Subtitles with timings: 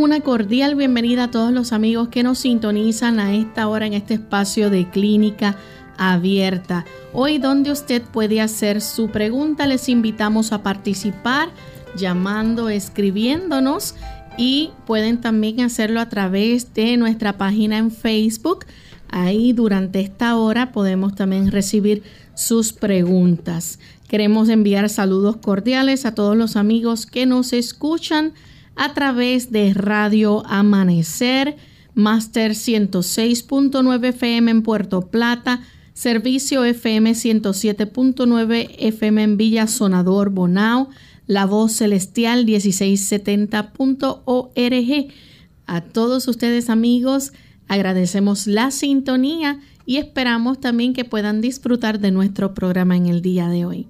[0.00, 4.14] una cordial bienvenida a todos los amigos que nos sintonizan a esta hora en este
[4.14, 5.56] espacio de clínica
[5.98, 6.86] abierta.
[7.12, 11.50] Hoy donde usted puede hacer su pregunta, les invitamos a participar
[11.94, 13.94] llamando, escribiéndonos
[14.38, 18.64] y pueden también hacerlo a través de nuestra página en Facebook.
[19.10, 22.02] Ahí durante esta hora podemos también recibir
[22.34, 23.78] sus preguntas.
[24.08, 28.32] Queremos enviar saludos cordiales a todos los amigos que nos escuchan
[28.80, 31.56] a través de Radio Amanecer,
[31.92, 35.60] Master 106.9 FM en Puerto Plata,
[35.92, 40.88] Servicio FM 107.9 FM en Villa Sonador Bonao,
[41.26, 45.12] La Voz Celestial 1670.org.
[45.66, 47.34] A todos ustedes amigos,
[47.68, 53.48] agradecemos la sintonía y esperamos también que puedan disfrutar de nuestro programa en el día
[53.48, 53.88] de hoy.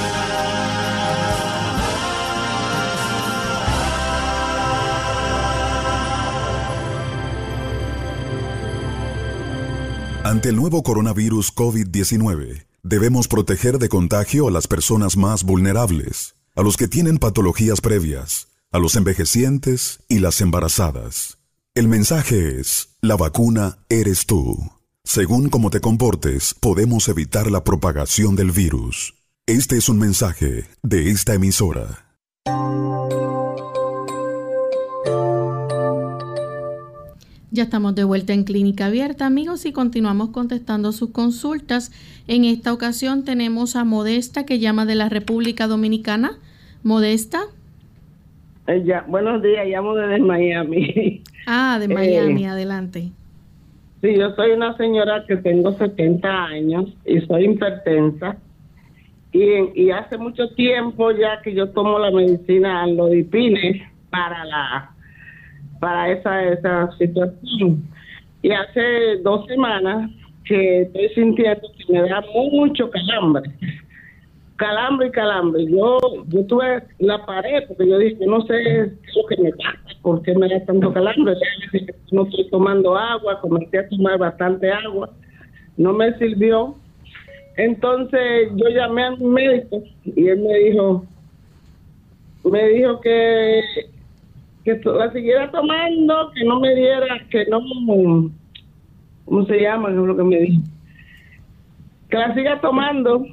[10.23, 16.61] Ante el nuevo coronavirus COVID-19, debemos proteger de contagio a las personas más vulnerables, a
[16.61, 21.39] los que tienen patologías previas, a los envejecientes y las embarazadas.
[21.73, 24.57] El mensaje es, la vacuna eres tú.
[25.03, 29.15] Según cómo te comportes, podemos evitar la propagación del virus.
[29.47, 32.05] Este es un mensaje de esta emisora.
[37.53, 41.91] Ya estamos de vuelta en Clínica Abierta, amigos, y continuamos contestando sus consultas.
[42.25, 46.39] En esta ocasión tenemos a Modesta que llama de la República Dominicana.
[46.81, 47.41] Modesta.
[48.67, 51.23] Eh, ya, buenos días, llamo desde Miami.
[51.47, 53.09] Ah, de Miami, adelante.
[54.01, 58.37] Sí, yo soy una señora que tengo 70 años y soy hipertensa.
[59.33, 59.41] Y,
[59.73, 64.91] y hace mucho tiempo ya que yo tomo la medicina Alodipine para la
[65.81, 67.83] para esa esa situación.
[68.41, 70.09] Y hace dos semanas
[70.45, 73.51] que estoy sintiendo que me da mucho calambre
[74.61, 75.65] calambre y calambre.
[75.65, 79.51] Yo, yo tuve la pared porque yo dije, no sé qué es lo que me
[79.53, 81.33] pasa, por qué me da tanto calambre.
[82.11, 85.09] No estoy tomando agua, comencé a tomar bastante agua,
[85.77, 86.75] no me sirvió.
[87.57, 91.05] Entonces yo llamé a mi médico y él me dijo,
[92.43, 93.61] me dijo que,
[94.63, 97.61] que la siguiera tomando, que no me diera, que no,
[99.25, 99.89] ¿cómo se llama?
[99.89, 100.63] Es lo que me dijo.
[102.09, 103.25] Que la siga tomando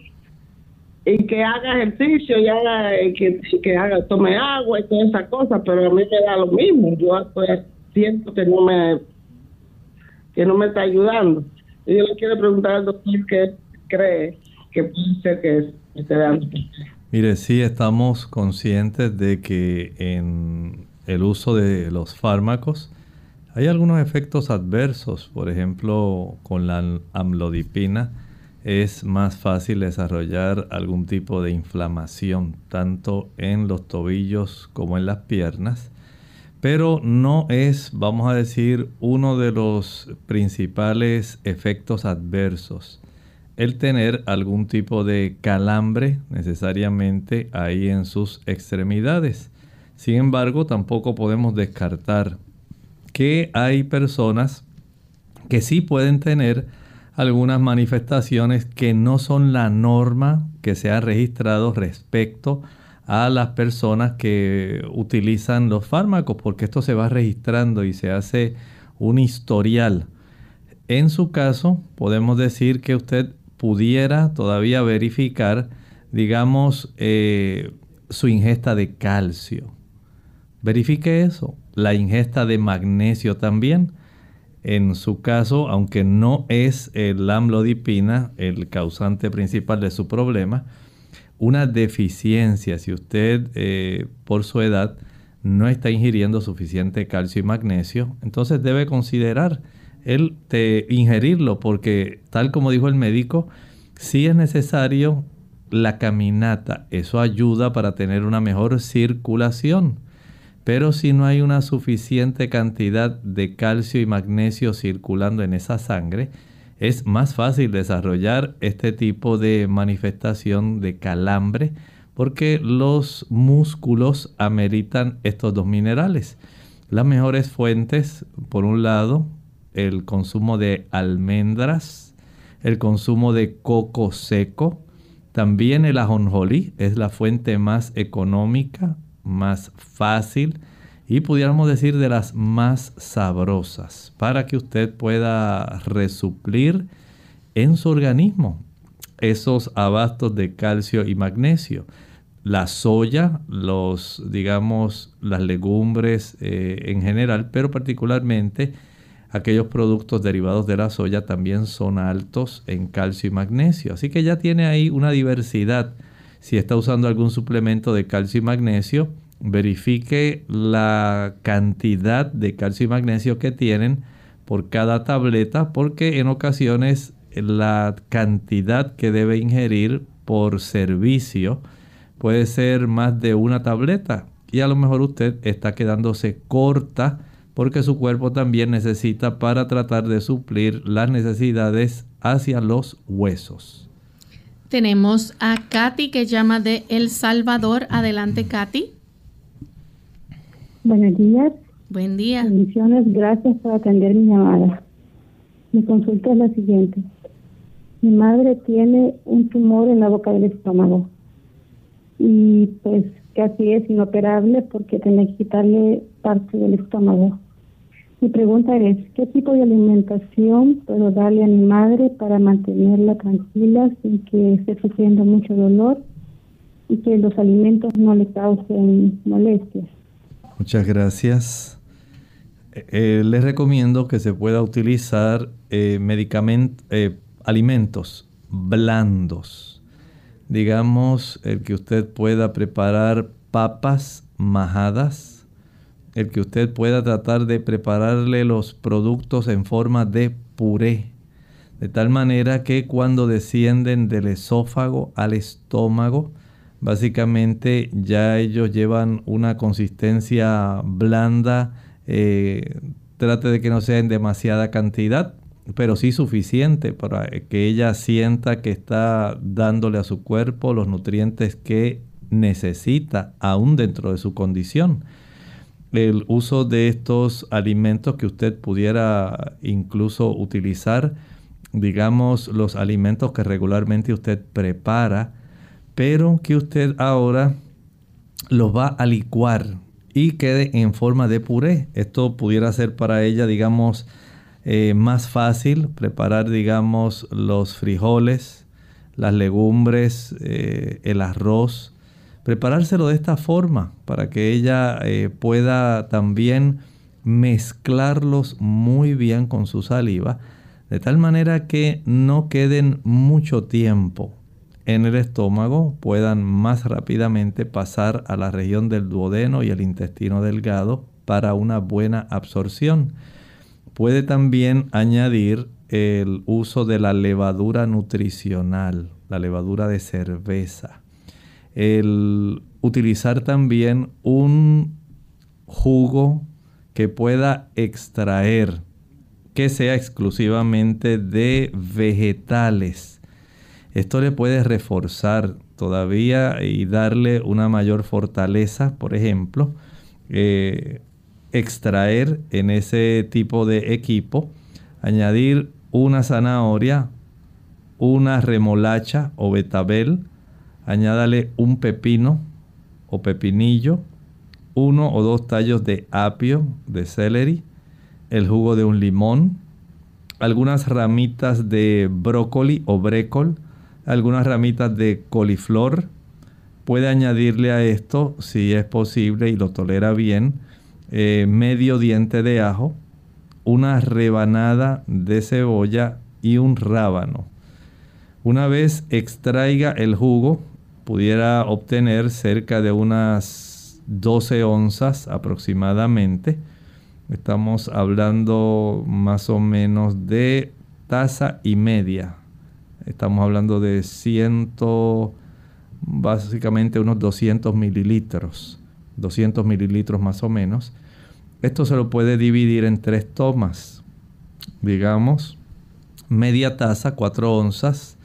[1.10, 5.62] y que haga ejercicio y haga que, que haga tome agua y todas esas cosas
[5.64, 7.60] pero a mí me da lo mismo yo pues,
[7.94, 8.98] siento que no me
[10.34, 11.44] que no me está ayudando
[11.86, 13.54] y yo le quiero preguntar al doctor qué
[13.88, 14.38] cree
[14.70, 16.46] que puede ser que esté dando
[17.10, 22.92] mire sí estamos conscientes de que en el uso de los fármacos.
[23.54, 28.12] Hay algunos efectos adversos por ejemplo con la amlodipina.
[28.62, 35.18] Es más fácil desarrollar algún tipo de inflamación, tanto en los tobillos como en las
[35.18, 35.90] piernas,
[36.60, 43.00] pero no es, vamos a decir, uno de los principales efectos adversos
[43.58, 49.50] el tener algún tipo de calambre necesariamente ahí en sus extremidades.
[49.98, 52.38] Sin embargo, tampoco podemos descartar
[53.12, 54.64] que hay personas
[55.48, 56.68] que sí pueden tener
[57.14, 62.62] algunas manifestaciones que no son la norma que se ha registrado respecto
[63.06, 68.54] a las personas que utilizan los fármacos, porque esto se va registrando y se hace
[69.00, 70.06] un historial.
[70.86, 75.70] En su caso, podemos decir que usted pudiera todavía verificar,
[76.12, 77.72] digamos, eh,
[78.10, 79.76] su ingesta de calcio.
[80.62, 81.56] Verifique eso.
[81.74, 83.92] La ingesta de magnesio también
[84.62, 90.66] en su caso, aunque no es el amlodipina el causante principal de su problema,
[91.38, 94.98] una deficiencia, si usted eh, por su edad
[95.42, 99.62] no está ingiriendo suficiente calcio y magnesio, entonces debe considerar
[100.04, 100.34] el
[100.88, 103.48] ingerirlo, porque tal como dijo el médico,
[103.94, 105.24] sí es necesario
[105.70, 110.00] la caminata, eso ayuda para tener una mejor circulación.
[110.68, 116.28] Pero si no hay una suficiente cantidad de calcio y magnesio circulando en esa sangre,
[116.78, 121.72] es más fácil desarrollar este tipo de manifestación de calambre
[122.12, 126.36] porque los músculos ameritan estos dos minerales.
[126.90, 129.26] Las mejores fuentes, por un lado,
[129.72, 132.14] el consumo de almendras,
[132.62, 134.84] el consumo de coco seco,
[135.32, 138.98] también el ajonjolí es la fuente más económica,
[139.28, 140.58] más fácil
[141.06, 146.86] y pudiéramos decir de las más sabrosas para que usted pueda resuplir
[147.54, 148.62] en su organismo
[149.18, 151.86] esos abastos de calcio y magnesio.
[152.44, 158.74] La soya, los, digamos, las legumbres eh, en general, pero particularmente
[159.30, 163.94] aquellos productos derivados de la soya también son altos en calcio y magnesio.
[163.94, 165.94] Así que ya tiene ahí una diversidad
[166.40, 169.08] si está usando algún suplemento de calcio y magnesio,
[169.40, 174.02] verifique la cantidad de calcio y magnesio que tienen
[174.44, 181.60] por cada tableta, porque en ocasiones la cantidad que debe ingerir por servicio
[182.18, 187.20] puede ser más de una tableta y a lo mejor usted está quedándose corta
[187.54, 193.87] porque su cuerpo también necesita para tratar de suplir las necesidades hacia los huesos.
[194.68, 197.86] Tenemos a Katy que llama de El Salvador.
[197.88, 198.90] Adelante, Katy.
[200.84, 201.52] Buenos días.
[201.88, 202.44] Buen día.
[202.44, 203.10] Bendiciones.
[203.10, 204.82] Gracias por atender mi llamada.
[205.72, 207.00] Mi consulta es la siguiente.
[208.02, 211.08] Mi madre tiene un tumor en la boca del estómago
[212.18, 213.04] y pues
[213.34, 217.38] casi es inoperable porque tiene que quitarle parte del estómago.
[218.20, 223.90] Mi pregunta es, ¿qué tipo de alimentación puedo darle a mi madre para mantenerla tranquila
[224.02, 226.02] sin que esté sufriendo mucho dolor
[226.88, 229.86] y que los alimentos no le causen molestias?
[230.58, 231.80] Muchas gracias.
[232.72, 236.00] Eh, eh, les recomiendo que se pueda utilizar eh,
[236.90, 239.80] eh, alimentos blandos.
[240.48, 245.37] Digamos, el que usted pueda preparar papas majadas,
[246.18, 251.12] el que usted pueda tratar de prepararle los productos en forma de puré,
[251.78, 256.32] de tal manera que cuando descienden del esófago al estómago,
[256.80, 261.74] básicamente ya ellos llevan una consistencia blanda,
[262.08, 262.80] eh,
[263.16, 265.34] trate de que no sea en demasiada cantidad,
[265.76, 271.54] pero sí suficiente para que ella sienta que está dándole a su cuerpo los nutrientes
[271.54, 275.04] que necesita aún dentro de su condición
[275.92, 281.14] el uso de estos alimentos que usted pudiera incluso utilizar,
[281.72, 285.34] digamos, los alimentos que regularmente usted prepara,
[285.94, 287.54] pero que usted ahora
[288.50, 289.78] los va a licuar
[290.14, 291.88] y quede en forma de puré.
[291.94, 294.06] Esto pudiera ser para ella, digamos,
[294.64, 298.66] eh, más fácil preparar, digamos, los frijoles,
[299.16, 301.94] las legumbres, eh, el arroz,
[302.48, 306.78] preparárselo de esta forma para que ella eh, pueda también
[307.22, 310.38] mezclarlos muy bien con su saliva,
[310.88, 314.32] de tal manera que no queden mucho tiempo
[314.86, 320.40] en el estómago, puedan más rápidamente pasar a la región del duodeno y el intestino
[320.40, 323.12] delgado para una buena absorción.
[323.92, 331.02] Puede también añadir el uso de la levadura nutricional, la levadura de cerveza
[331.74, 334.98] el utilizar también un
[335.66, 336.42] jugo
[336.94, 338.82] que pueda extraer,
[339.54, 343.20] que sea exclusivamente de vegetales.
[343.94, 349.74] Esto le puede reforzar todavía y darle una mayor fortaleza, por ejemplo,
[350.28, 351.00] eh,
[351.52, 354.50] extraer en ese tipo de equipo,
[355.00, 357.08] añadir una zanahoria,
[357.98, 360.24] una remolacha o betabel,
[360.88, 362.40] añádale un pepino
[363.08, 364.00] o pepinillo,
[364.72, 367.62] uno o dos tallos de apio, de celery,
[368.30, 369.58] el jugo de un limón,
[370.38, 373.56] algunas ramitas de brócoli o brécol,
[374.06, 376.04] algunas ramitas de coliflor.
[376.86, 380.54] Puede añadirle a esto, si es posible y lo tolera bien,
[381.10, 382.94] eh, medio diente de ajo,
[383.64, 387.46] una rebanada de cebolla y un rábano.
[388.42, 390.62] Una vez extraiga el jugo,
[391.08, 396.58] pudiera obtener cerca de unas 12 onzas aproximadamente.
[397.30, 400.74] Estamos hablando más o menos de
[401.06, 402.34] taza y media.
[403.06, 405.32] Estamos hablando de ciento,
[406.02, 408.78] básicamente unos 200 mililitros.
[409.16, 410.92] 200 mililitros más o menos.
[411.62, 414.04] Esto se lo puede dividir en tres tomas.
[414.82, 415.56] Digamos,
[416.28, 418.17] media taza, 4 onzas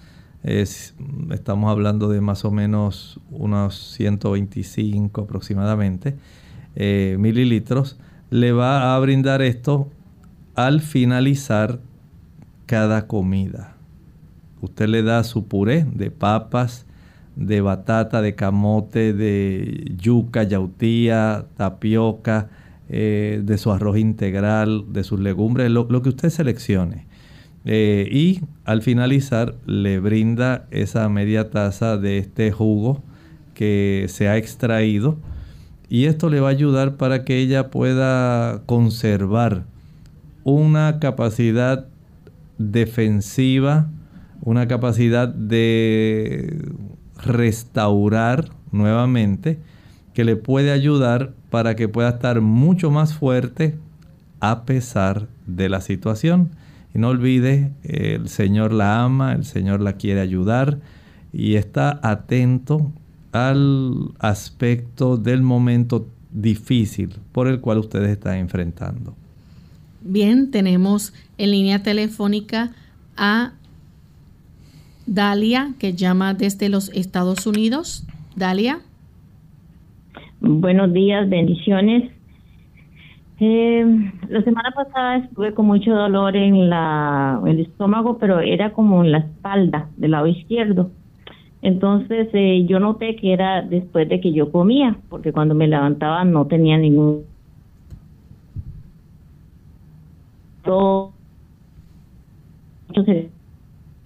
[0.43, 6.15] estamos hablando de más o menos unos 125 aproximadamente
[6.75, 7.97] eh, mililitros,
[8.29, 9.89] le va a brindar esto
[10.55, 11.79] al finalizar
[12.65, 13.77] cada comida.
[14.61, 16.85] Usted le da su puré de papas,
[17.35, 22.49] de batata, de camote, de yuca, yautía, tapioca,
[22.89, 27.12] eh, de su arroz integral, de sus legumbres, lo que usted seleccione.
[27.65, 33.01] Eh, y al finalizar le brinda esa media taza de este jugo
[33.53, 35.17] que se ha extraído
[35.87, 39.63] y esto le va a ayudar para que ella pueda conservar
[40.43, 41.87] una capacidad
[42.57, 43.89] defensiva,
[44.41, 46.67] una capacidad de
[47.23, 49.59] restaurar nuevamente
[50.13, 53.77] que le puede ayudar para que pueda estar mucho más fuerte
[54.39, 56.49] a pesar de la situación.
[56.93, 60.79] Y no olvide, el Señor la ama, el Señor la quiere ayudar
[61.31, 62.91] y está atento
[63.31, 69.15] al aspecto del momento difícil por el cual ustedes están enfrentando.
[70.01, 72.71] Bien, tenemos en línea telefónica
[73.17, 73.53] a
[75.05, 78.05] Dalia, que llama desde los Estados Unidos.
[78.35, 78.79] Dalia.
[80.41, 82.12] Buenos días, bendiciones.
[83.45, 83.85] Eh,
[84.29, 89.11] la semana pasada estuve con mucho dolor en la, el estómago, pero era como en
[89.11, 90.91] la espalda del lado izquierdo.
[91.61, 96.23] Entonces eh, yo noté que era después de que yo comía, porque cuando me levantaba
[96.23, 97.25] no tenía ningún...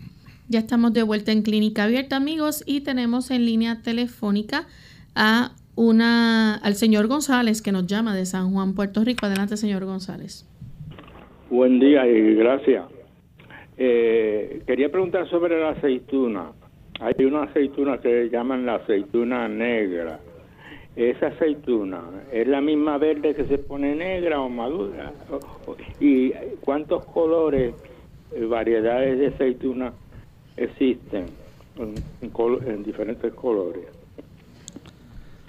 [0.51, 4.67] Ya estamos de vuelta en Clínica Abierta, amigos, y tenemos en línea telefónica
[5.15, 9.27] a una al señor González que nos llama de San Juan, Puerto Rico.
[9.27, 10.45] Adelante, señor González.
[11.49, 12.83] Buen día y gracias.
[13.77, 16.51] Eh, quería preguntar sobre la aceituna.
[16.99, 20.19] Hay una aceituna que llaman la aceituna negra.
[20.97, 25.13] Esa aceituna es la misma verde que se pone negra o madura.
[26.01, 27.73] ¿Y cuántos colores,
[28.35, 29.93] eh, variedades de aceituna
[30.57, 31.25] existen
[31.77, 33.85] en, diferentes colores.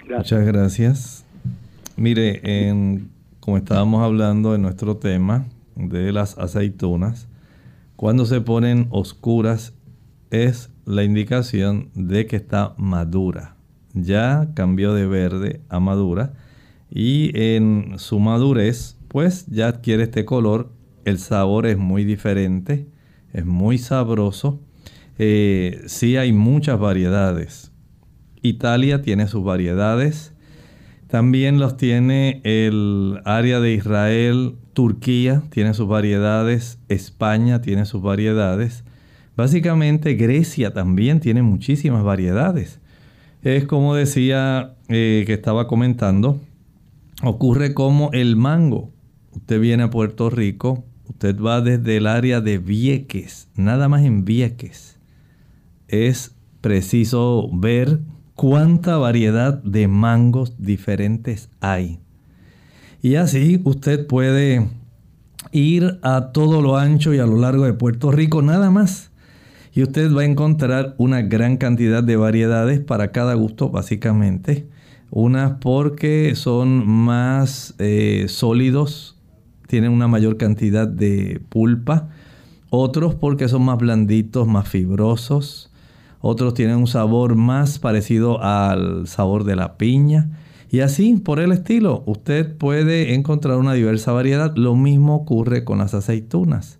[0.07, 1.25] Muchas gracias.
[1.95, 5.45] Mire, en, como estábamos hablando en nuestro tema
[5.75, 7.27] de las aceitunas,
[7.95, 9.73] cuando se ponen oscuras
[10.29, 13.55] es la indicación de que está madura.
[13.93, 16.33] Ya cambió de verde a madura
[16.89, 20.69] y en su madurez pues ya adquiere este color.
[21.05, 22.87] El sabor es muy diferente,
[23.33, 24.59] es muy sabroso
[25.17, 27.71] eh, sí hay muchas variedades.
[28.41, 30.33] Italia tiene sus variedades.
[31.07, 38.83] También los tiene el área de Israel, Turquía tiene sus variedades, España tiene sus variedades.
[39.35, 42.79] Básicamente Grecia también tiene muchísimas variedades.
[43.43, 46.39] Es como decía eh, que estaba comentando,
[47.23, 48.91] ocurre como el mango.
[49.31, 54.25] Usted viene a Puerto Rico, usted va desde el área de Vieques, nada más en
[54.25, 54.92] Vieques.
[55.93, 57.99] Es preciso ver
[58.33, 61.99] cuánta variedad de mangos diferentes hay.
[63.03, 64.69] Y así usted puede
[65.51, 69.11] ir a todo lo ancho y a lo largo de Puerto Rico nada más.
[69.71, 74.67] Y usted va a encontrar una gran cantidad de variedades para cada gusto básicamente.
[75.11, 79.19] Unas porque son más eh, sólidos,
[79.67, 82.09] tienen una mayor cantidad de pulpa.
[82.71, 85.69] Otros porque son más blanditos, más fibrosos.
[86.25, 90.29] Otros tienen un sabor más parecido al sabor de la piña.
[90.71, 94.55] Y así, por el estilo, usted puede encontrar una diversa variedad.
[94.55, 96.79] Lo mismo ocurre con las aceitunas.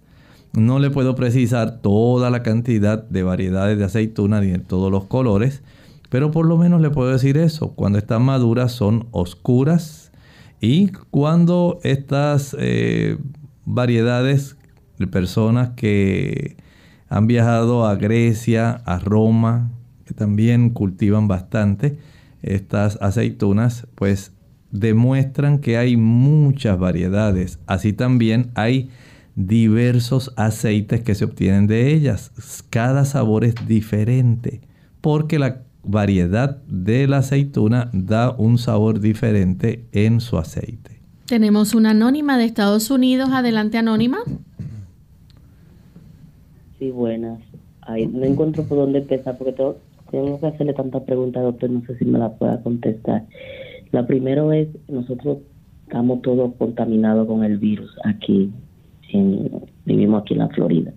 [0.54, 5.08] No le puedo precisar toda la cantidad de variedades de aceitunas ni de todos los
[5.08, 5.62] colores,
[6.10, 7.74] pero por lo menos le puedo decir eso.
[7.74, 10.14] Cuando están maduras son oscuras
[10.62, 13.18] y cuando estas eh,
[13.66, 14.56] variedades
[15.00, 16.56] de personas que
[17.14, 19.70] han viajado a Grecia, a Roma,
[20.04, 22.00] que también cultivan bastante,
[22.42, 24.32] estas aceitunas, pues
[24.72, 27.60] demuestran que hay muchas variedades.
[27.68, 28.90] Así también hay
[29.36, 32.32] diversos aceites que se obtienen de ellas.
[32.72, 34.62] Cada sabor es diferente
[35.00, 41.00] porque la variedad de la aceituna da un sabor diferente en su aceite.
[41.28, 43.30] Tenemos una anónima de Estados Unidos.
[43.32, 44.18] Adelante, anónima.
[46.84, 47.40] Sí, buenas.
[47.88, 49.78] no encuentro por dónde empezar porque todo,
[50.12, 53.24] tengo que hacerle tantas preguntas, doctor, no sé si me la pueda contestar.
[53.94, 55.38] La primera es, nosotros
[55.84, 58.52] estamos todos contaminados con el virus aquí,
[59.86, 60.92] vivimos aquí en la Florida.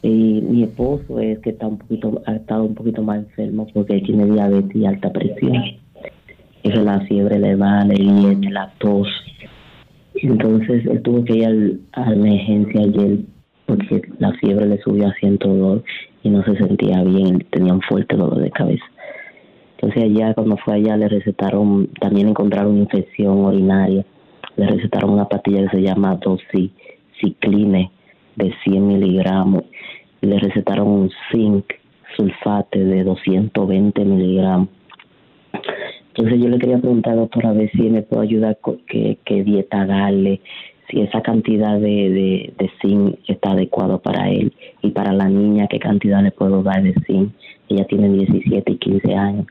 [0.00, 4.00] Y mi esposo es que está un poquito, ha estado un poquito más enfermo porque
[4.00, 5.62] tiene diabetes y alta presión.
[6.62, 9.08] Y la fiebre le va, le viene, la tos.
[10.14, 13.18] Entonces él tuvo que ir a la emergencia ayer
[13.76, 15.82] porque la fiebre le subió a 102
[16.22, 18.84] y no se sentía bien, tenía un fuerte dolor de cabeza.
[19.76, 24.04] Entonces allá, cuando fue allá, le recetaron, también encontraron una infección urinaria,
[24.56, 27.90] le recetaron una pastilla que se llama doxicicline
[28.36, 29.64] de 100 miligramos,
[30.20, 31.64] y le recetaron un zinc
[32.16, 34.68] sulfate de 220 miligramos.
[36.14, 39.86] Entonces yo le quería preguntar, doctora, a ver si me puede ayudar qué, qué dieta
[39.86, 40.42] darle,
[40.92, 45.78] si esa cantidad de, de, zinc está adecuado para él y para la niña qué
[45.78, 47.32] cantidad le puedo dar de zinc.
[47.68, 49.46] Ella tiene 17 y 15 años.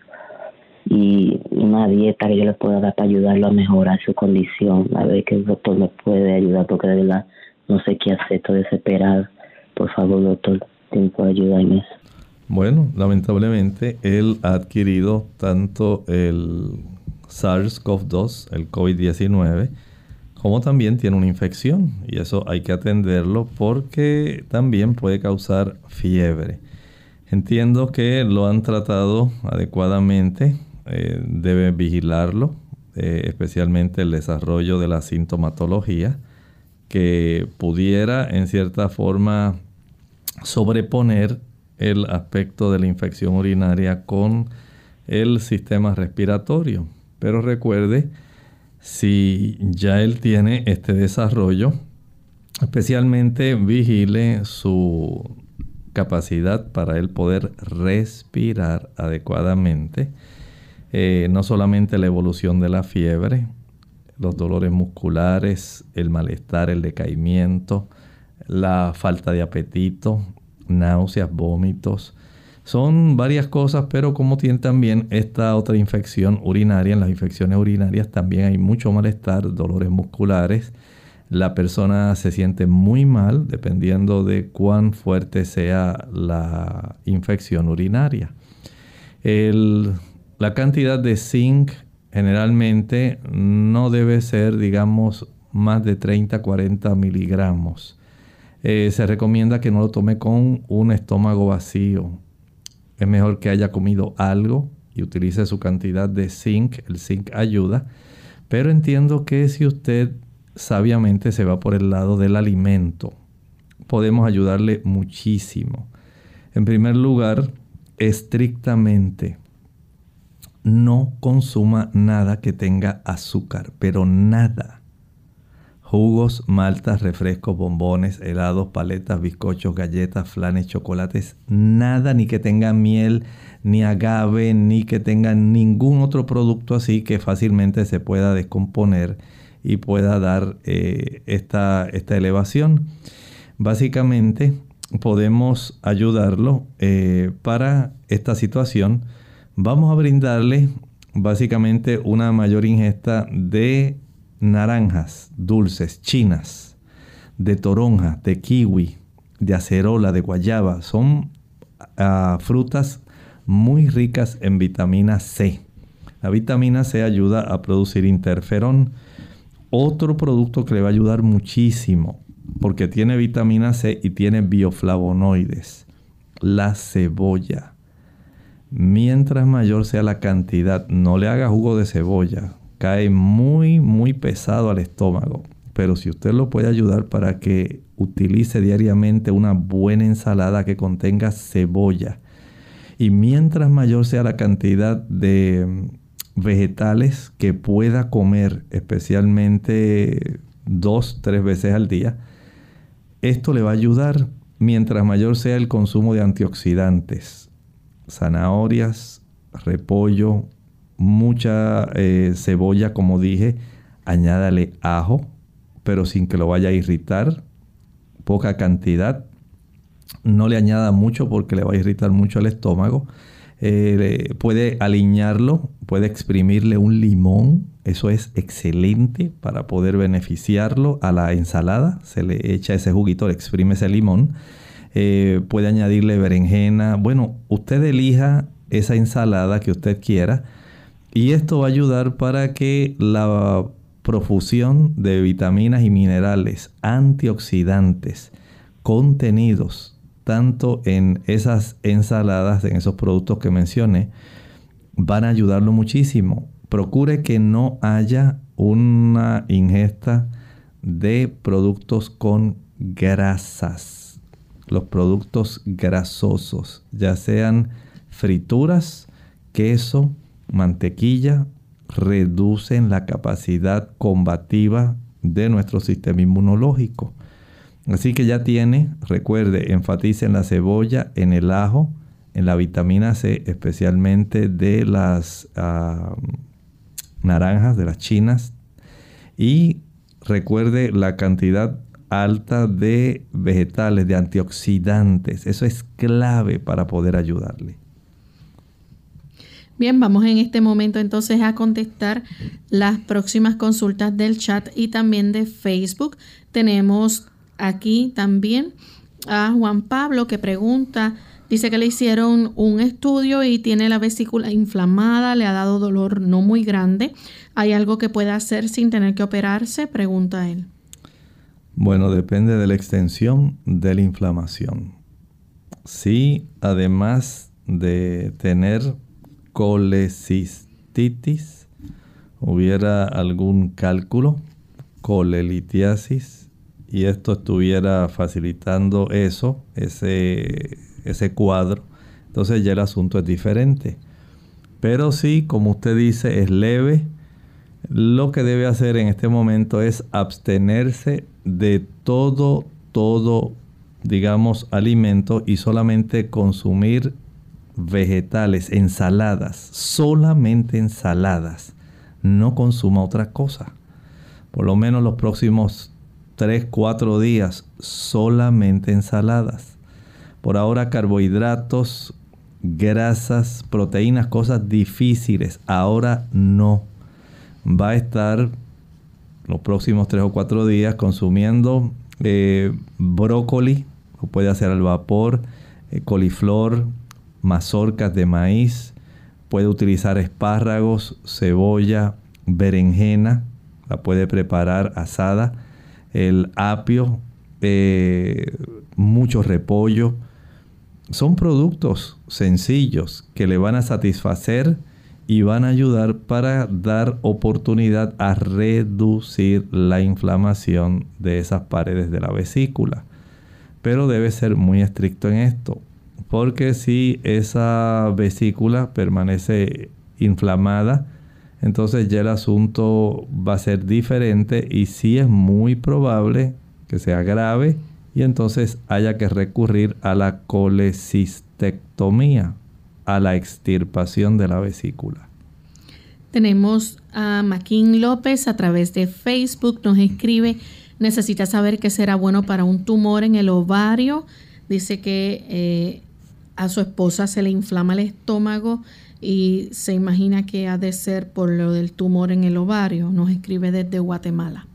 [0.86, 4.90] Y una dieta que yo le pueda dar para ayudarlo a mejorar su condición.
[4.96, 7.26] A ver que el doctor me puede ayudar porque de verdad
[7.68, 9.26] no sé qué hacer, estoy desesperado.
[9.74, 10.60] Por favor, doctor,
[10.92, 11.88] ¿me puede ayudar en eso?
[12.48, 16.84] Bueno, lamentablemente él ha adquirido tanto el
[17.30, 19.70] SARS-CoV-2, el COVID-19,
[20.42, 26.58] como también tiene una infección y eso hay que atenderlo porque también puede causar fiebre.
[27.30, 32.56] Entiendo que lo han tratado adecuadamente, eh, debe vigilarlo,
[32.96, 36.18] eh, especialmente el desarrollo de la sintomatología
[36.88, 39.58] que pudiera en cierta forma
[40.44, 41.40] sobreponer
[41.78, 44.50] el aspecto de la infección urinaria con
[45.06, 46.88] el sistema respiratorio.
[47.20, 48.10] Pero recuerde,
[48.82, 51.74] si ya él tiene este desarrollo,
[52.62, 55.38] especialmente vigile su
[55.94, 60.12] capacidad para él poder respirar adecuadamente,
[60.92, 63.48] eh, no solamente la evolución de la fiebre,
[64.18, 67.88] los dolores musculares, el malestar, el decaimiento,
[68.48, 70.26] la falta de apetito,
[70.68, 72.16] náuseas, vómitos,
[72.64, 78.10] son varias cosas, pero como tiene también esta otra infección urinaria, en las infecciones urinarias
[78.12, 80.72] también hay mucho malestar, dolores musculares.
[81.30, 88.32] La persona se siente muy mal dependiendo de cuán fuerte sea la infección urinaria.
[89.24, 91.72] la cantidad de zinc
[92.12, 97.98] generalmente no debe ser, digamos, más de 30-40 miligramos.
[98.64, 102.20] Eh, se recomienda que no lo tome con un estómago vacío
[103.02, 106.88] es mejor que haya comido algo y utilice su cantidad de zinc.
[106.88, 107.88] El zinc ayuda.
[108.48, 110.12] Pero entiendo que si usted
[110.56, 113.14] sabiamente se va por el lado del alimento,
[113.88, 115.88] podemos ayudarle muchísimo.
[116.54, 117.52] En primer lugar,
[117.98, 119.40] estrictamente,
[120.64, 124.81] no consuma nada que tenga azúcar, pero nada.
[125.92, 133.26] Jugos, maltas, refrescos, bombones, helados, paletas, bizcochos, galletas, flanes, chocolates, nada ni que tenga miel,
[133.62, 139.18] ni agave, ni que tenga ningún otro producto así que fácilmente se pueda descomponer
[139.64, 142.88] y pueda dar eh, esta, esta elevación.
[143.58, 144.54] Básicamente
[145.02, 149.02] podemos ayudarlo eh, para esta situación.
[149.58, 150.70] Vamos a brindarle
[151.14, 153.98] básicamente una mayor ingesta de
[154.42, 156.76] naranjas dulces chinas,
[157.38, 158.98] de toronja, de kiwi,
[159.40, 160.82] de acerola, de guayaba.
[160.82, 161.32] Son
[161.98, 163.02] ah, frutas
[163.46, 165.62] muy ricas en vitamina C.
[166.22, 168.92] La vitamina C ayuda a producir interferón.
[169.70, 172.20] Otro producto que le va a ayudar muchísimo
[172.60, 175.88] porque tiene vitamina C y tiene bioflavonoides.
[176.42, 177.74] La cebolla.
[178.70, 182.56] Mientras mayor sea la cantidad, no le haga jugo de cebolla.
[182.82, 185.44] Cae muy, muy pesado al estómago.
[185.74, 191.30] Pero si usted lo puede ayudar para que utilice diariamente una buena ensalada que contenga
[191.32, 192.18] cebolla.
[192.98, 201.44] Y mientras mayor sea la cantidad de mm, vegetales que pueda comer, especialmente dos, tres
[201.44, 202.18] veces al día,
[203.22, 204.28] esto le va a ayudar
[204.58, 207.52] mientras mayor sea el consumo de antioxidantes,
[208.10, 209.22] zanahorias,
[209.66, 210.48] repollo,
[211.02, 213.56] mucha eh, cebolla, como dije,
[214.06, 215.26] añádale ajo,
[215.84, 217.44] pero sin que lo vaya a irritar,
[218.24, 219.26] poca cantidad.
[220.24, 223.08] No le añada mucho porque le va a irritar mucho el estómago.
[223.62, 231.34] Eh, puede aliñarlo, puede exprimirle un limón, eso es excelente para poder beneficiarlo a la
[231.34, 232.00] ensalada.
[232.04, 234.34] Se le echa ese juguito, le exprime ese limón.
[234.94, 236.96] Eh, puede añadirle berenjena.
[236.96, 240.44] Bueno, usted elija esa ensalada que usted quiera
[241.14, 243.66] y esto va a ayudar para que la
[244.02, 248.32] profusión de vitaminas y minerales antioxidantes
[248.84, 254.12] contenidos tanto en esas ensaladas, en esos productos que mencioné,
[254.94, 256.48] van a ayudarlo muchísimo.
[256.70, 260.30] Procure que no haya una ingesta
[260.82, 264.20] de productos con grasas,
[264.68, 267.70] los productos grasosos, ya sean
[268.10, 269.08] frituras,
[269.52, 270.16] queso,
[270.52, 271.48] mantequilla,
[271.90, 277.14] reducen la capacidad combativa de nuestro sistema inmunológico.
[277.88, 281.92] Así que ya tiene, recuerde, enfatice en la cebolla, en el ajo,
[282.34, 286.16] en la vitamina C, especialmente de las ah,
[287.24, 288.54] naranjas, de las chinas.
[289.38, 289.82] Y
[290.22, 291.80] recuerde la cantidad
[292.10, 295.48] alta de vegetales, de antioxidantes.
[295.48, 297.81] Eso es clave para poder ayudarle.
[299.82, 302.22] Bien, vamos en este momento entonces a contestar
[302.70, 306.18] las próximas consultas del chat y también de Facebook.
[306.52, 307.28] Tenemos
[307.58, 308.76] aquí también
[309.28, 311.16] a Juan Pablo que pregunta,
[311.50, 316.22] dice que le hicieron un estudio y tiene la vesícula inflamada, le ha dado dolor
[316.22, 317.14] no muy grande.
[317.56, 319.88] ¿Hay algo que pueda hacer sin tener que operarse?
[319.88, 320.68] Pregunta él.
[321.74, 324.94] Bueno, depende de la extensión de la inflamación.
[325.86, 328.96] Si además de tener
[329.54, 331.68] colecistitis,
[332.40, 334.38] hubiera algún cálculo,
[335.02, 336.50] colelitiasis,
[336.88, 341.84] y esto estuviera facilitando eso, ese, ese cuadro,
[342.28, 343.98] entonces ya el asunto es diferente.
[344.80, 347.06] Pero sí, como usted dice, es leve.
[347.88, 353.54] Lo que debe hacer en este momento es abstenerse de todo, todo,
[354.04, 357.14] digamos, alimento y solamente consumir
[357.86, 361.74] vegetales, ensaladas, solamente ensaladas.
[362.22, 363.74] No consuma otra cosa.
[364.52, 365.94] Por lo menos los próximos
[366.36, 369.78] 3, 4 días solamente ensaladas.
[370.42, 372.14] Por ahora carbohidratos,
[372.62, 375.60] grasas, proteínas, cosas difíciles.
[375.68, 376.84] Ahora no.
[377.66, 378.50] Va a estar
[379.48, 381.92] los próximos 3 o 4 días consumiendo
[382.24, 383.86] eh, brócoli,
[384.20, 385.42] o puede hacer al vapor,
[385.92, 386.86] eh, coliflor,
[387.42, 388.94] mazorcas de maíz.
[389.50, 392.16] Puede utilizar espárragos, cebolla,
[392.46, 393.44] berenjena.
[393.90, 395.54] La puede preparar asada
[396.14, 397.20] el apio,
[397.62, 398.56] eh,
[398.96, 400.16] mucho repollo.
[401.10, 404.78] Son productos sencillos que le van a satisfacer
[405.28, 412.20] y van a ayudar para dar oportunidad a reducir la inflamación de esas paredes de
[412.20, 413.04] la vesícula.
[413.82, 415.82] Pero debe ser muy estricto en esto,
[416.32, 421.06] porque si esa vesícula permanece inflamada,
[421.62, 426.56] entonces ya el asunto va a ser diferente y sí es muy probable
[426.88, 427.76] que sea grave
[428.16, 432.54] y entonces haya que recurrir a la colecistectomía,
[433.04, 435.28] a la extirpación de la vesícula.
[436.32, 440.56] Tenemos a Maquín López a través de Facebook, nos escribe,
[440.98, 444.26] necesita saber qué será bueno para un tumor en el ovario.
[444.70, 446.04] Dice que eh,
[446.62, 448.84] a su esposa se le inflama el estómago
[449.20, 453.10] y se imagina que ha de ser por lo del tumor en el ovario.
[453.10, 454.68] Nos escribe desde Guatemala.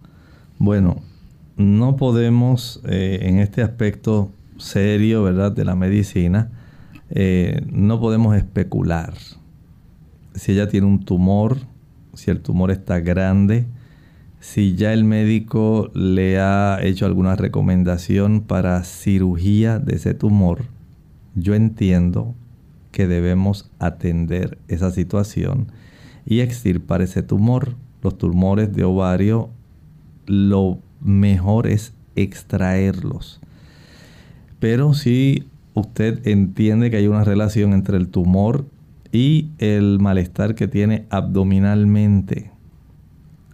[0.59, 0.97] Bueno,
[1.57, 6.51] no podemos eh, en este aspecto serio, ¿verdad?, de la medicina,
[7.11, 9.15] eh, no podemos especular.
[10.35, 11.59] Si ella tiene un tumor,
[12.15, 13.67] si el tumor está grande,
[14.41, 20.65] si ya el médico le ha hecho alguna recomendación para cirugía de ese tumor,
[21.37, 22.35] yo entiendo
[22.91, 25.71] que debemos atender esa situación
[26.25, 27.77] y extirpar ese tumor.
[28.03, 29.51] Los tumores de ovario,
[30.27, 33.41] lo mejor es extraerlos.
[34.59, 38.65] Pero si usted entiende que hay una relación entre el tumor
[39.13, 42.51] y el malestar que tiene abdominalmente,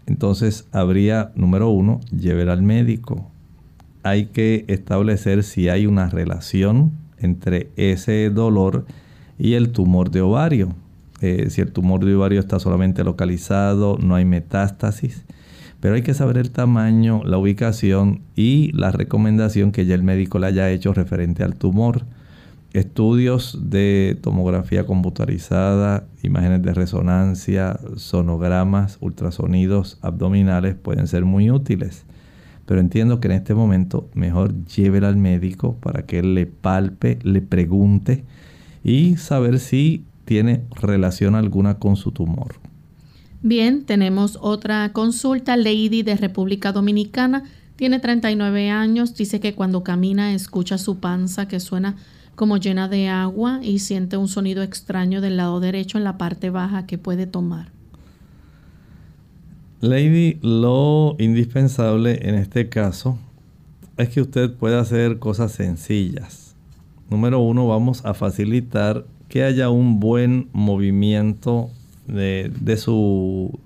[0.07, 3.29] entonces habría, número uno, llevar al médico.
[4.05, 8.87] Hay que establecer si hay una relación entre ese dolor
[9.39, 10.75] y el tumor de ovario.
[11.21, 15.25] Eh, si el tumor de ovario está solamente localizado, no hay metástasis.
[15.81, 20.39] Pero hay que saber el tamaño, la ubicación y la recomendación que ya el médico
[20.39, 22.05] le haya hecho referente al tumor.
[22.73, 32.05] Estudios de tomografía computarizada, imágenes de resonancia, sonogramas, ultrasonidos abdominales pueden ser muy útiles.
[32.67, 37.19] Pero entiendo que en este momento mejor llévela al médico para que él le palpe,
[37.23, 38.25] le pregunte
[38.85, 42.55] y saber si tiene relación alguna con su tumor.
[43.43, 45.57] Bien, tenemos otra consulta.
[45.57, 47.43] Lady de República Dominicana
[47.75, 49.17] tiene 39 años.
[49.17, 51.97] Dice que cuando camina escucha su panza que suena
[52.37, 56.51] como llena de agua y siente un sonido extraño del lado derecho en la parte
[56.51, 57.73] baja que puede tomar.
[59.83, 63.19] Lady, lo indispensable en este caso
[63.97, 66.43] es que usted pueda hacer cosas sencillas
[67.13, 71.69] Número uno, vamos a facilitar que haya un buen movimiento
[72.07, 73.59] de, su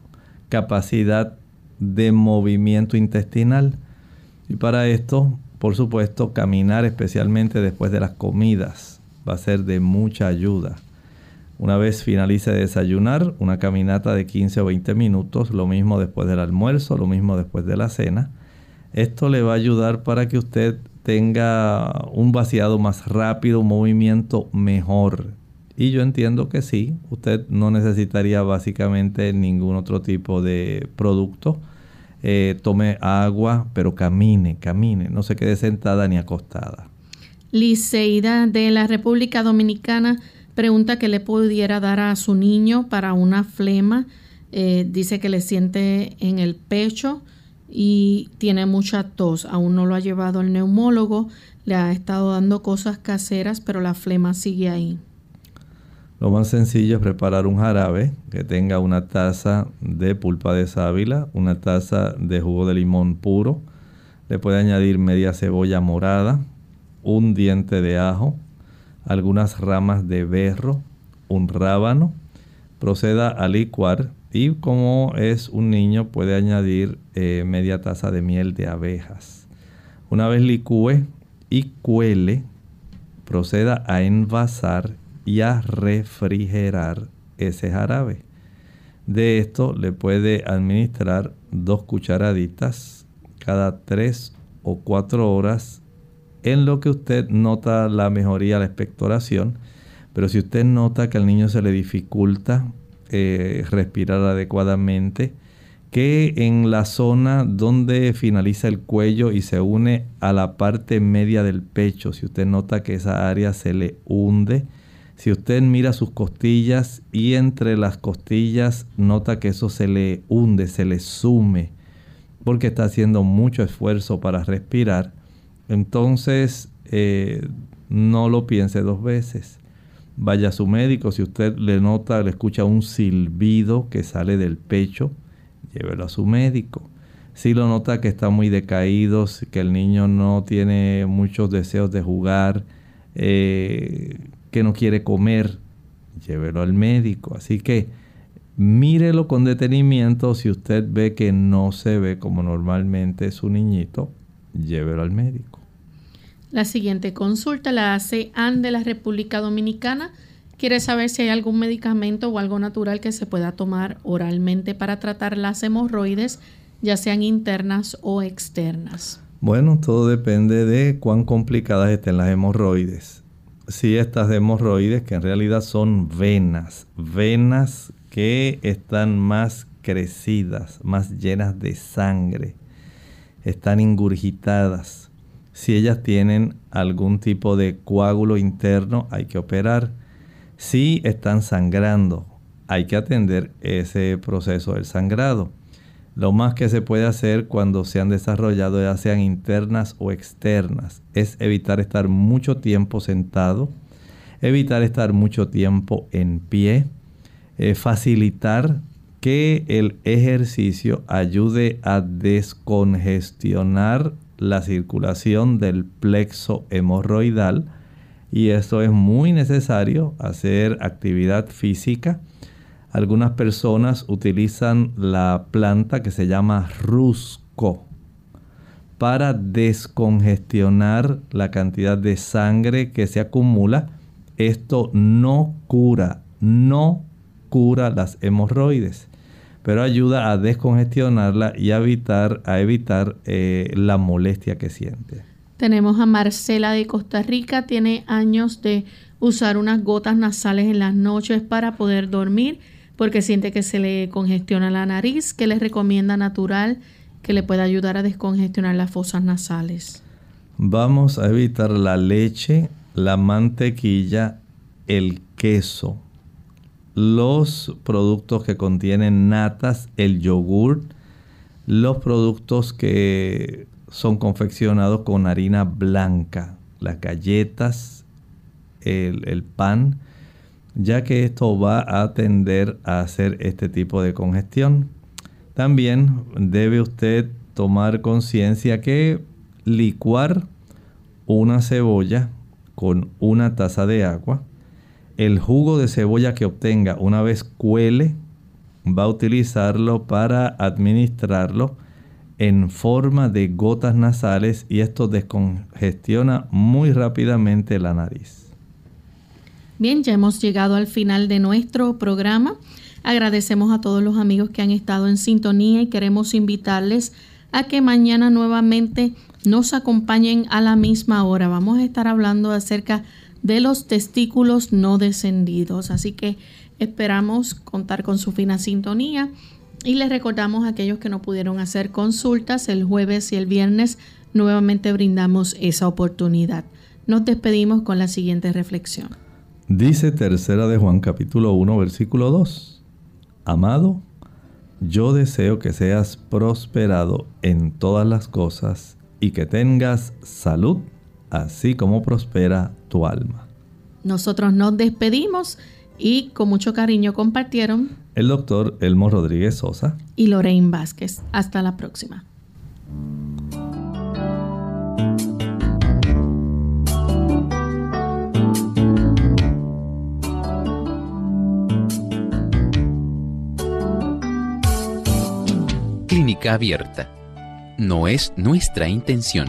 [0.49, 1.35] capacidad
[1.79, 3.79] de movimiento intestinal.
[4.49, 9.79] Y para esto, por supuesto, caminar especialmente después de las comidas va a ser de
[9.79, 10.77] mucha ayuda.
[11.59, 16.29] Una vez finalice de desayunar, una caminata de 15 o 20 minutos, lo mismo después
[16.29, 18.31] del almuerzo, lo mismo después de la cena.
[18.93, 24.51] Esto le va a ayudar para que usted tenga un vaciado más rápido, un movimiento
[24.53, 25.35] mejor.
[25.77, 31.59] Y yo entiendo que sí, usted no necesitaría básicamente ningún otro tipo de producto.
[32.23, 36.89] Eh, tome agua, pero camine, camine, no se quede sentada ni acostada.
[37.53, 40.19] Liceida de la República Dominicana
[40.57, 44.07] pregunta qué le pudiera dar a su niño para una flema.
[44.51, 47.23] Eh, dice que le siente en el pecho
[47.69, 49.45] y tiene mucha tos.
[49.45, 51.29] Aún no lo ha llevado al neumólogo,
[51.67, 54.99] le ha estado dando cosas caseras, pero la flema sigue ahí.
[56.19, 61.29] Lo más sencillo es preparar un jarabe que tenga una taza de pulpa de sábila,
[61.35, 63.61] una taza de jugo de limón puro.
[64.31, 66.41] Le puede añadir media cebolla morada,
[67.03, 68.39] un diente de ajo,
[69.07, 70.83] algunas ramas de berro,
[71.29, 72.13] un rábano.
[72.79, 78.53] Proceda a licuar y como es un niño puede añadir eh, media taza de miel
[78.53, 79.47] de abejas.
[80.11, 81.07] Una vez licúe
[81.49, 82.45] y cuele,
[83.25, 88.23] proceda a envasar y a refrigerar ese jarabe.
[89.07, 93.07] De esto le puede administrar dos cucharaditas
[93.39, 95.83] cada tres o cuatro horas
[96.47, 99.59] en lo que usted nota la mejoría, la expectoración.
[100.13, 102.73] Pero si usted nota que al niño se le dificulta
[103.11, 105.35] eh, respirar adecuadamente,
[105.91, 111.43] que en la zona donde finaliza el cuello y se une a la parte media
[111.43, 114.67] del pecho, si usted nota que esa área se le hunde,
[115.17, 120.69] si usted mira sus costillas y entre las costillas nota que eso se le hunde,
[120.69, 121.73] se le sume,
[122.45, 125.16] porque está haciendo mucho esfuerzo para respirar,
[125.69, 127.47] entonces eh,
[127.89, 129.59] no lo piense dos veces
[130.17, 131.13] vaya a su médico.
[131.13, 135.13] Si usted le nota, le escucha un silbido que sale del pecho,
[135.73, 136.91] llévelo a su médico.
[137.35, 142.03] Si lo nota que está muy decaído, que el niño no tiene muchos deseos de
[142.03, 142.65] jugar,
[143.15, 144.19] eh,
[144.51, 145.59] que no quiere comer,
[146.27, 147.37] llévelo al médico.
[147.37, 147.89] Así que
[148.57, 150.35] mírelo con detenimiento.
[150.35, 154.11] Si usted ve que no se ve como normalmente su niñito,
[154.55, 155.56] llévelo al médico.
[156.51, 160.13] La siguiente consulta la hace Anne de la República Dominicana.
[160.57, 165.01] Quiere saber si hay algún medicamento o algo natural que se pueda tomar oralmente para
[165.01, 166.39] tratar las hemorroides,
[166.83, 169.21] ya sean internas o externas.
[169.41, 173.23] Bueno, todo depende de cuán complicadas estén las hemorroides.
[173.69, 181.59] Si estas hemorroides, que en realidad son venas, venas que están más crecidas, más llenas
[181.59, 182.55] de sangre,
[183.45, 185.11] están ingurgitadas.
[185.57, 189.95] Si ellas tienen algún tipo de coágulo interno, hay que operar.
[190.59, 192.27] Si están sangrando,
[192.67, 195.51] hay que atender ese proceso del sangrado.
[196.15, 201.01] Lo más que se puede hacer cuando se han desarrollado, ya sean internas o externas,
[201.15, 203.71] es evitar estar mucho tiempo sentado,
[204.43, 206.85] evitar estar mucho tiempo en pie,
[207.57, 208.83] eh, facilitar
[209.23, 217.71] que el ejercicio ayude a descongestionar la circulación del plexo hemorroidal
[218.31, 222.21] y esto es muy necesario hacer actividad física.
[222.91, 227.85] Algunas personas utilizan la planta que se llama rusco
[228.99, 233.89] para descongestionar la cantidad de sangre que se acumula.
[234.37, 237.05] Esto no cura, no
[237.49, 239.09] cura las hemorroides,
[239.67, 245.25] pero ayuda a descongestionarla y a evitar, a evitar eh, la molestia que siente.
[245.57, 248.85] Tenemos a Marcela de Costa Rica, tiene años de
[249.19, 252.61] usar unas gotas nasales en las noches para poder dormir
[252.95, 256.79] porque siente que se le congestiona la nariz, que le recomienda natural
[257.23, 260.01] que le pueda ayudar a descongestionar las fosas nasales.
[260.59, 264.39] Vamos a evitar la leche, la mantequilla,
[264.87, 266.01] el queso,
[266.97, 270.81] los productos que contienen natas, el yogur,
[271.67, 278.07] los productos que son confeccionados con harina blanca, las galletas,
[278.81, 279.99] el, pan,
[280.75, 284.89] ya que esto va a tender a hacer este tipo de congestión.
[285.53, 289.23] También debe usted tomar conciencia que
[289.67, 290.47] licuar
[291.27, 292.31] una cebolla
[292.75, 294.43] con una taza de agua
[295.17, 298.15] el jugo de cebolla que obtenga una vez cuele,
[298.87, 301.77] va a utilizarlo para administrarlo
[302.39, 308.47] en forma de gotas nasales y esto descongestiona muy rápidamente la nariz.
[309.79, 312.57] Bien, ya hemos llegado al final de nuestro programa.
[313.03, 317.13] Agradecemos a todos los amigos que han estado en sintonía y queremos invitarles
[317.53, 319.13] a que mañana nuevamente
[319.45, 321.49] nos acompañen a la misma hora.
[321.49, 323.05] Vamos a estar hablando acerca de
[323.47, 325.93] de los testículos no descendidos.
[325.93, 326.37] Así que
[326.81, 329.31] esperamos contar con su fina sintonía
[329.85, 333.99] y les recordamos a aquellos que no pudieron hacer consultas el jueves y el viernes,
[334.35, 336.65] nuevamente brindamos esa oportunidad.
[337.07, 339.11] Nos despedimos con la siguiente reflexión.
[339.69, 342.83] Dice tercera de Juan capítulo 1 versículo 2.
[343.45, 344.03] Amado,
[344.81, 350.79] yo deseo que seas prosperado en todas las cosas y que tengas salud
[351.31, 353.47] así como prospera tu alma.
[354.05, 355.59] Nosotros nos despedimos
[355.99, 361.23] y con mucho cariño compartieron el doctor Elmo Rodríguez Sosa y Lorraine Vázquez.
[361.33, 362.25] Hasta la próxima.
[376.07, 377.11] Clínica abierta.
[377.77, 379.49] No es nuestra intención